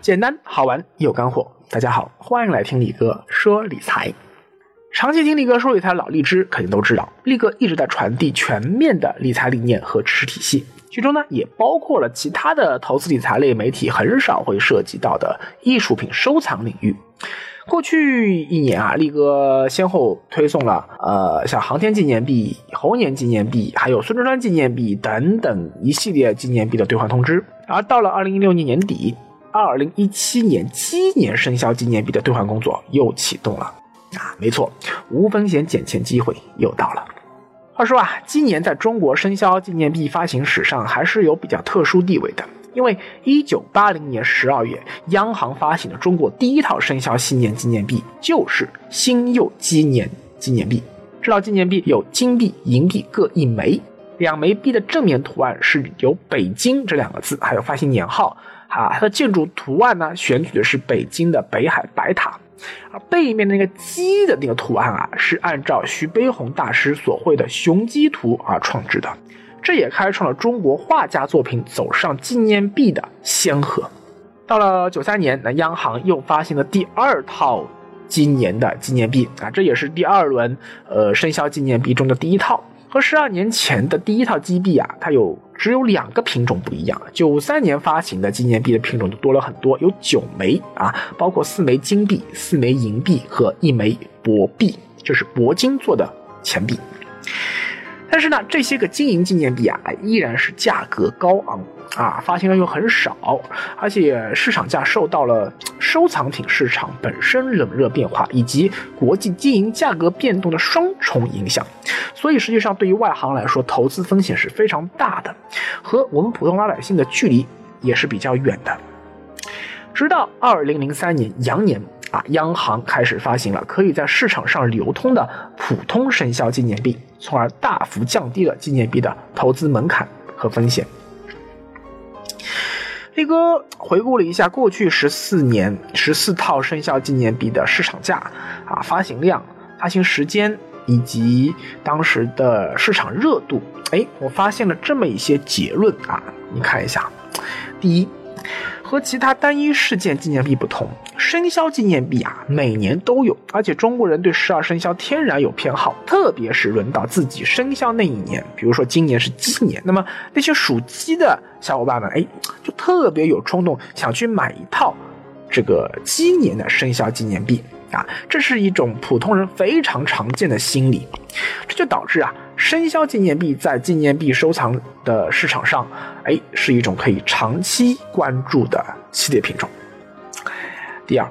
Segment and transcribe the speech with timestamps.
[0.00, 1.46] 简单好玩又干货。
[1.68, 4.10] 大家好，欢迎来听李哥说理财。
[4.92, 16.96] 长期听李哥说理财的老荔枝肯定都知道，力哥一直在传递全面的理财理念和知识体系，其中呢也包括了其他的投资理财类媒体很少会涉及到的艺术品收藏领域。
[17.68, 27.44] 过去一年啊，力哥先后推送了呃像航天纪念币、猴年纪念币，还有孙中山纪念币等等一系列纪念币的兑换通知。
[27.68, 29.14] 而到了二零一六年年底，
[29.52, 33.64] 二零一七年鸡年生肖纪念币的兑换工作又启动了。
[34.16, 34.70] 啊，没错，
[35.10, 37.04] 无风险捡钱机会又到了。
[37.72, 50.82] 话说啊，今年在中国生肖纪念币发行史上还是有比较特殊地位的，因为一九八零年十二月，央行发行的中国第一套生肖新年纪念币就是新幼鸡年纪念币。
[51.22, 53.80] 这套纪念币有金币、银币各一枚，
[54.18, 58.36] 两枚币的正面图案是有“北京”这两个字，还有发行年号。
[58.70, 62.38] 啊，它的建筑图案呢，选取的是北京的北海白塔。
[62.92, 69.08] 而背面的那个鸡的那个图案啊，是按照徐悲鸿大师所绘的雄鸡图而创制的，
[69.62, 73.88] 这也开创了中国画家作品走上纪念币的先河。
[74.46, 77.66] 到了九三年，那央行又发行了第二套
[78.08, 80.54] 今年的纪念币啊，这也是第二轮
[80.86, 82.62] 呃生肖纪念币中的第一套。
[82.92, 87.00] 和十二年前的第一套金币啊，它有只有两个品种不一样。
[87.12, 96.04] 九三年发行的纪念币的品种就多了很多，有九枚啊，包括四枚金币、四枚银币和一枚铂币，就是铂金做的
[96.42, 96.76] 钱币。
[98.10, 101.60] 但是呢，这些个金银纪念币啊，依然是价格高昂
[101.96, 103.40] 啊，发行量又很少，
[103.76, 111.64] 而且市场价受到了收藏品市场本身冷热变化以及国际金银价格变动的双重影响，
[112.14, 115.34] 所以实际上对于外行来说，投资风险是非常大的，
[115.82, 117.46] 和我们普通老百姓的距离
[117.80, 118.76] 也是比较远的。
[119.94, 121.80] 直到二零零三年羊年。
[122.10, 130.84] 啊，央行开始发行了可以在市场上流通的普通生肖纪念币，从而大幅降低了纪念币的投资门槛和风险。
[133.14, 138.16] 力哥回顾了一下过去十四年十四套生肖纪念币的市场价、
[138.64, 139.44] 啊发行量、
[139.78, 141.54] 发行时间以及
[141.84, 143.60] 当时的市场热度，
[143.90, 146.22] 哎，我发现了这么一些结论啊，
[146.54, 147.10] 你看一下，
[147.80, 148.08] 第一。
[148.90, 162.26] 和其他单一事件纪念币不同，生肖纪念币啊，每年都有，而且中国人对十二生肖天然有偏好，特别是轮到自己生肖那一年，比如说今年是鸡年，那么那些属鸡的小伙伴们，哎，
[162.64, 164.92] 就特别有冲动想去买一套
[165.48, 167.62] 这个鸡年的生肖纪念币
[167.92, 171.06] 啊，这是一种普通人非常常见的心理，
[171.68, 172.34] 这就导致啊。
[172.60, 175.88] 生肖纪念币在纪念币收藏的市场上，
[176.24, 179.66] 哎，是一种可以长期关注的系列品种。
[181.06, 181.26] 第二，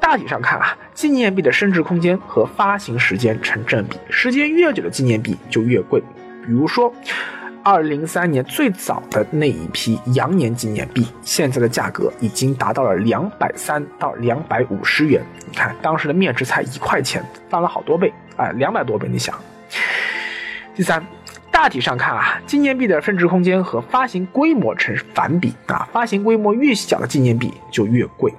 [0.00, 6.00] 大体上看啊，纪念币的升值空间和发行时间成正比，时间越久的纪念币就越贵。
[6.46, 6.90] 比如说，
[7.62, 15.22] 二零零三年最早的那一批羊年纪念币，现在的价格已经达到了两百三到两百五十元。
[15.46, 19.38] 你看，当时的面值才一块钱，翻了好多倍，哎，两百多倍，你想。
[20.76, 21.02] 第三，
[21.50, 28.30] 大体上看啊，纪念币的升值空间和发行规模成反比啊，发行规模越小的纪念币就越贵。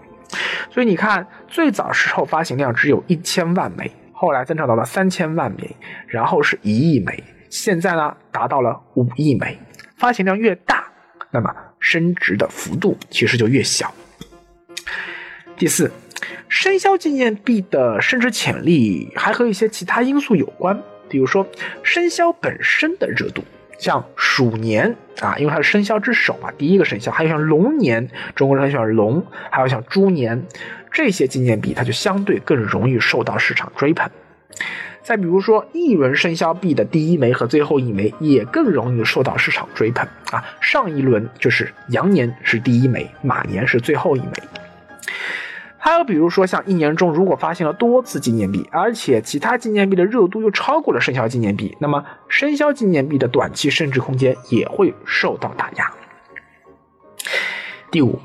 [0.69, 9.57] 所以你看，最早时候发行量只有一千万枚，后来增长到了三千万枚，然后是一亿枚，现在呢达到了五亿枚。
[9.97, 10.85] 发行量越大，
[11.31, 13.91] 那么升值的幅度其实就越小。
[15.57, 15.91] 第四，
[16.47, 20.79] 生肖纪念币的升值潜力还和一些其他因素有关。
[21.09, 21.47] 比如说
[21.83, 23.43] 生肖本身的热度，
[23.77, 30.45] 像鼠年啊，因为它是生肖之首嘛，第一个生肖，还有像龙年，中国人很喜欢龙，还有像猪年，
[30.91, 34.09] 这些纪念币它就相对更容易受到市场追捧。
[35.03, 44.33] 再比如说一轮生肖币的第一枚和最后一枚也更容易受到市场追捧啊，上一轮就是羊年是第一枚，马年是最后一枚。
[45.87, 55.89] 还有比如说，像一年中如果发行了多次纪念币，而且其他纪念币的热度又超过了生肖纪念币，那么生肖纪念币的短期升值空间也会受到打压。
[57.89, 58.19] 第五，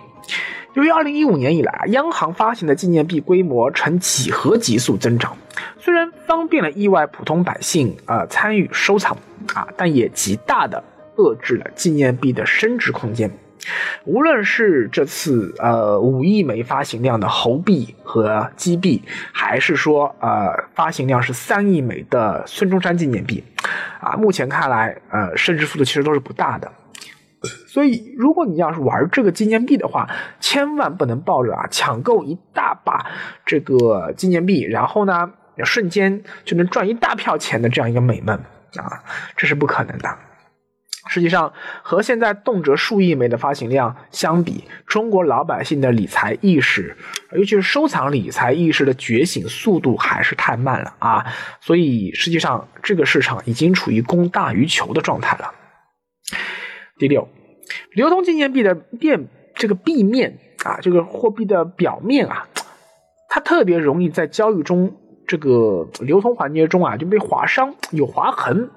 [0.75, 5.37] 由于二零一五年以来啊，央行发行的纪念币规模呈几何级速增长，
[5.79, 9.17] 虽然方便了意外普通百姓啊参与收藏
[9.55, 10.83] 啊，但也极大的
[11.17, 13.31] 遏制了纪念币的升值空间。
[14.05, 23.43] 无论是这次呃五亿枚发行量的猴币和鸡币，还是说呃发行量是三亿枚的孙中山纪念币，
[24.01, 26.71] 啊，目前看来呃升值幅度其实都是不大的。
[27.67, 33.05] 所以，如果你要是玩这个纪念币的话，千万不能抱着啊抢购一大把
[33.45, 35.29] 这个纪念币，然后呢
[35.65, 38.37] 瞬间就能赚一大票钱的这样一个美梦
[38.77, 39.03] 啊，
[39.37, 40.19] 这是不可能的。
[41.13, 46.97] 实际上，和现在动辄数亿枚的发行量相比，中国老百姓的理财意识，
[47.33, 51.27] 尤其是收藏理财意识的觉醒速度还是太慢了啊！
[51.61, 55.53] 所以，实际上这个市场已经处于供大于求的状态了。
[56.97, 57.29] 第六，
[57.93, 62.49] 流通纪念币的变这个币面啊，这个货币的表面啊，
[63.29, 68.71] 它特别容易在交易中这个流通环节中啊就被划伤，有划痕。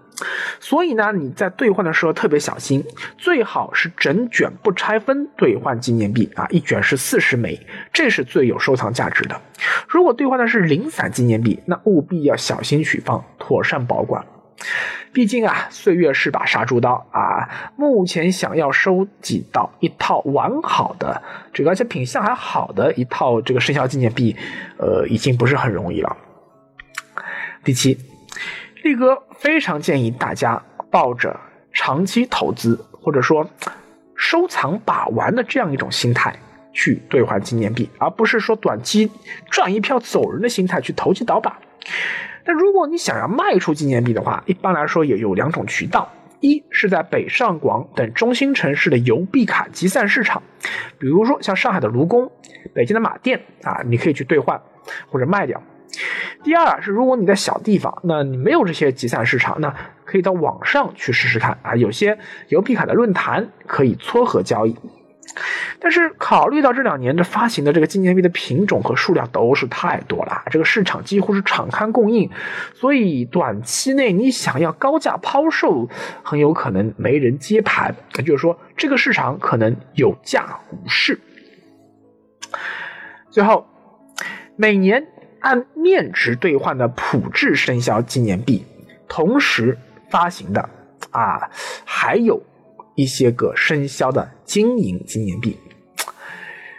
[0.59, 2.83] 所以呢，你在兑换的时候特别小心，
[3.17, 7.59] 最好是整卷不拆分兑换纪念币啊，一卷是四十枚，
[7.91, 9.41] 这是最有收藏价值的。
[9.87, 14.25] 如果兑换的是零散纪念币，那务必要小心取放，妥善保管。
[15.11, 17.47] 毕竟啊，岁月是把杀猪刀啊！
[17.77, 21.21] 目前想要收集到一套完好的
[21.53, 24.35] 这个而且品相还好的一套这个生肖纪念币，
[24.77, 26.17] 呃，已经不是很容易了。
[27.63, 27.97] 第七，
[28.85, 30.61] 力哥非常建议大家
[30.91, 31.35] 抱着
[31.73, 33.49] 长期投资或者说
[34.13, 36.37] 收藏把玩的这样一种心态
[36.71, 39.09] 去兑换纪念币，而不是说短期
[39.49, 41.57] 赚一票走人的心态去投机倒把。
[42.45, 46.07] 那如果你想要卖出纪念币的话，一般来说也有两种渠道：
[46.41, 50.43] 一是在北上广等中心城市的邮币卡集散市场，
[50.99, 52.31] 比如说像上海的卢工、
[52.71, 54.61] 北京的马店啊，你可以去兑换
[55.09, 55.59] 或者卖掉；
[56.43, 62.17] 第二是如果你在小地方，那你没有这些集散市场，那可以到网上去试试看啊，有些
[62.49, 64.75] 邮币卡的论坛可以撮合交易。
[65.79, 72.29] 但是考虑到这两年的发行的这个纪念币的品种和数量都是太多了，这个市场几乎是敞开供应，
[72.73, 75.89] 所以短期内你想要高价抛售，
[76.23, 77.95] 很有可能没人接盘。
[78.17, 81.19] 也就是说，这个市场可能有价无市。
[83.29, 83.67] 最后，
[84.55, 85.05] 每年
[85.45, 88.65] 按面值兑换的普制生肖纪念币，
[89.07, 89.77] 同时
[90.09, 90.67] 发行的
[91.11, 91.49] 啊，
[91.85, 92.41] 还有。
[92.97, 95.57] 一些个生肖的金银纪念币，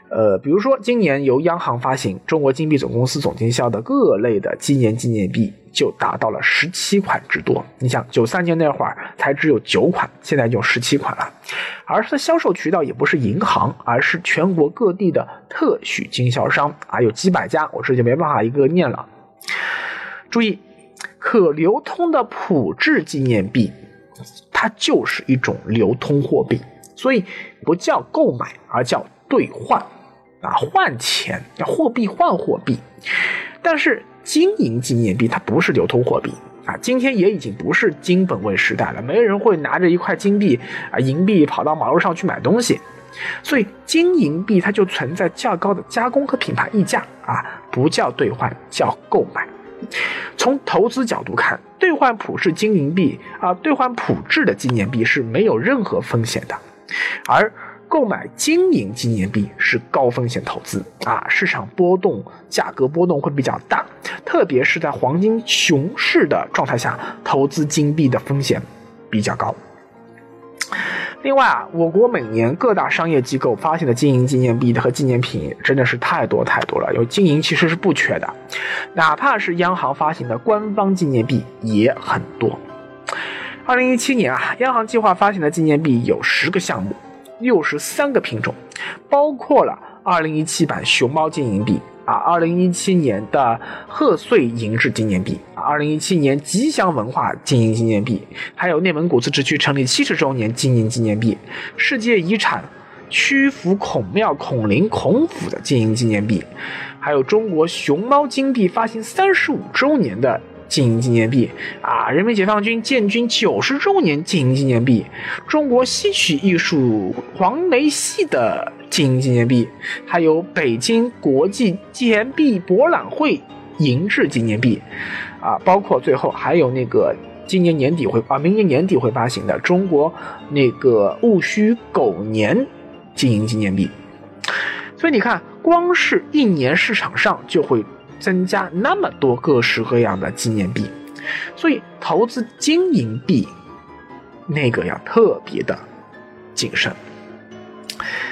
[0.09, 7.63] 呃，比如说今年由央行发行，中国金币总公司总经销的各类的纪念纪念币就达到了十七款之多。
[7.79, 11.33] 你想，九三年那会儿才只有九款，现在就十七款了。
[11.85, 19.09] 而它的销售渠道也不是银行，而是全国各地的特许经销商啊，有几百家，我这就没办法一个念了。
[20.31, 20.59] 注意，
[21.19, 23.73] 可流通的普制纪念币。
[24.59, 26.59] 它就是一种流通货币，
[26.97, 27.23] 所以
[27.63, 29.79] 不叫购买，而叫兑换，
[30.41, 32.79] 啊，换钱，要货币换货币。
[33.61, 36.33] 但是金银纪念币它不是流通货币
[36.67, 40.59] 啊，今天也已经不是金本位时代了，没人会拿着一块金币
[40.91, 42.81] 啊银币跑到马路上去买东西，
[43.43, 49.47] 所以金银币它就存在较高的加工和品牌溢价啊，不叫兑换，叫购买。
[50.37, 56.57] 从投资角度看，兑换普世金银币啊，兑换普制的纪念币是没有任何风险的，
[57.29, 57.53] 而
[57.89, 63.85] 购买金银纪念币是高风险投资啊，市场波动、价格波动会比较大，
[64.25, 68.61] 特别是在黄金熊市的状态下，投资金币的风险
[69.09, 69.55] 比较高。
[71.23, 78.35] 另外啊，我国每年各大商业机构发行的金银纪念币和纪念品真的是太多太多了，有金银其实是不缺的，
[78.95, 82.59] 哪怕是央行发行的官方纪念币也很多。
[83.65, 86.95] 二零一七年啊，央行计划发行的纪念币有十个项目，
[87.41, 88.55] 六十三个品种，
[89.09, 91.81] 包括了二零一七版熊猫金银币。
[92.07, 98.23] 啊，二零一七年的贺岁银质纪念币，二零一七年吉祥文化金银纪念币，
[98.55, 101.37] 还有内蒙古自治区成立七十周年金银纪念币，
[101.77, 102.63] 世界遗产
[103.11, 106.41] 曲阜孔庙孔林孔府的金银纪念币，
[107.01, 110.41] 还有中国熊猫金币发行三十五周年的。
[110.69, 111.51] 金银纪念币。
[111.81, 115.05] 啊，人民解放军建军九十周年金银纪念币，
[115.47, 119.69] 中国戏曲艺术黄梅戏的金银纪念币，
[120.07, 123.41] 还有北京国际纪念币博览会
[123.79, 124.81] 银质纪念币，
[125.41, 127.15] 啊，包括最后还有那个
[127.47, 130.13] 今年年底会啊，明年年底会发行的中国
[130.51, 132.67] 那个戊戌狗年
[133.15, 133.89] 金银纪念币，
[134.97, 137.85] 所以你看，光是一年市场上就会。
[138.19, 140.91] 增加那么多各式各样的纪念币，
[141.55, 143.49] 所以投资金银币
[144.47, 145.79] 那个要特别的
[146.55, 146.95] 谨慎。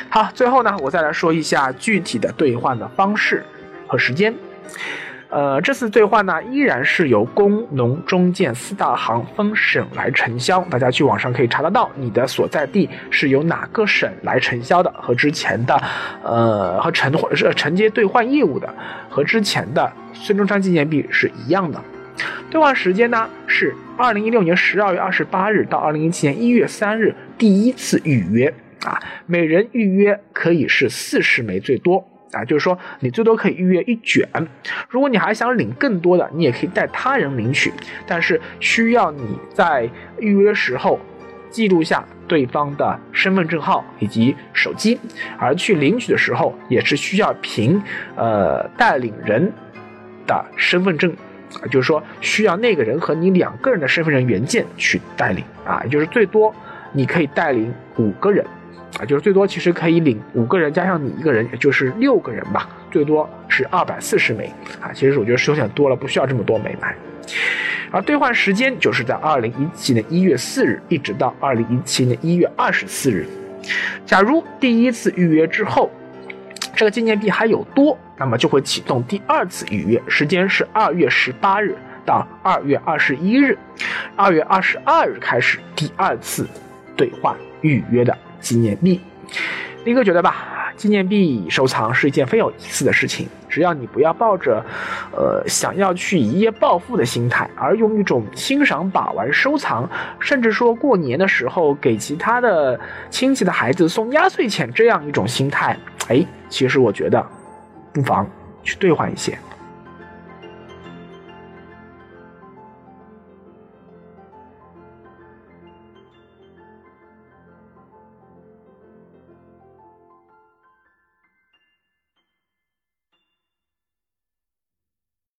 [0.08, 3.44] 好，最后呢，我再来说一下具体的兑换的方式
[3.86, 4.34] 和时间。
[5.34, 15.74] 呃，这次兑换呢，依然是由工农中建四大行分省来承销，大家去网上可以查得到，你的所在地是由哪个省来承销的，和之前的，
[16.22, 18.72] 呃，和承或是承接兑换业务的，
[19.10, 21.82] 和之前的孙中山纪念币是一样的。
[22.48, 34.28] 兑换时间呢是二零一六年十二月二十八日到二零一七年一月三日，第一次预约啊，每人预约可以是四十枚最多啊，就是说你最多可以预约一卷。
[34.88, 37.72] 如果你还想领更多的，你也可以带他人领取，
[38.06, 39.88] 但是需要你在
[40.18, 40.98] 预约时候
[41.50, 44.98] 记录下对方的身份证号以及手机，
[45.38, 47.80] 而去领取的时候也是需要凭
[48.16, 49.52] 呃带领人
[50.26, 51.14] 的身份证。
[51.62, 56.52] 啊，就是说需要那个人和你两个人的身份证原件去带领啊，也就是最多
[56.92, 58.44] 你可以带领五个人，
[58.98, 66.94] 啊，就是最多其实可以领五个人加上你一个人，也就是六个人吧，最多是二百四十枚啊，其实我觉得是有点多了，不需要这么多枚买。
[67.90, 73.26] 而兑换时间就是在二零一七年一月四日一直到二零一七年一月二十四日，
[74.04, 75.90] 假如第一次预约之后。
[76.76, 81.72] 这个纪念币还有多，那么就会启动第二次预约，时间是二月十八日
[82.04, 83.56] 到二月二十一日，
[84.16, 86.48] 二月二十二日开始第二次
[86.96, 89.00] 兑换预约的纪念币。
[89.84, 90.50] 林哥觉得吧。
[90.76, 94.60] 纪念币收藏是一件非有意思的事情，只要你不要抱着，
[95.12, 99.88] 呃，想要去一夜暴富的心态，而用一种欣赏、把玩、收藏，
[100.18, 107.24] 甚至说过年的时候给其他的亲戚的孩子送压岁钱这样一种心态，哎，其实我觉得，
[107.92, 108.28] 不妨
[108.64, 109.38] 去兑换一些。